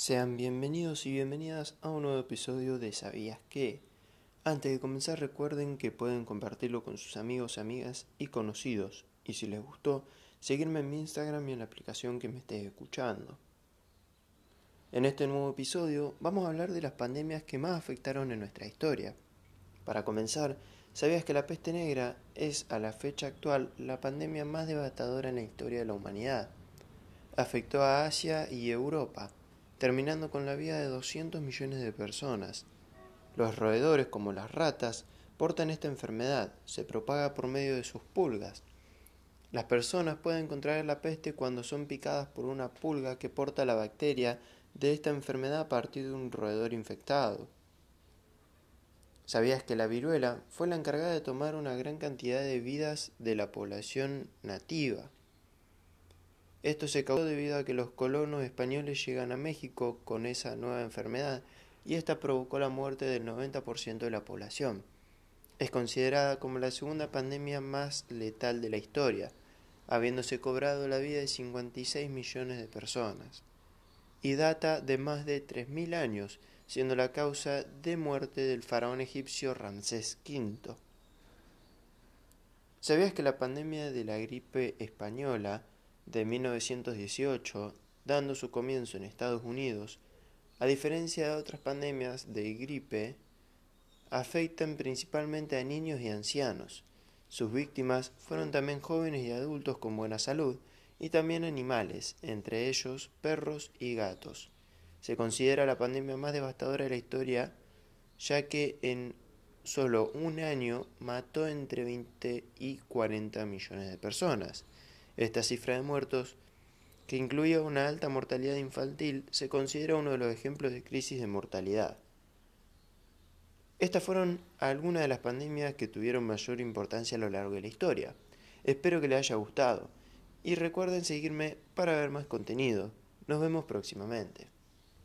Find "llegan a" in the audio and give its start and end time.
59.06-59.36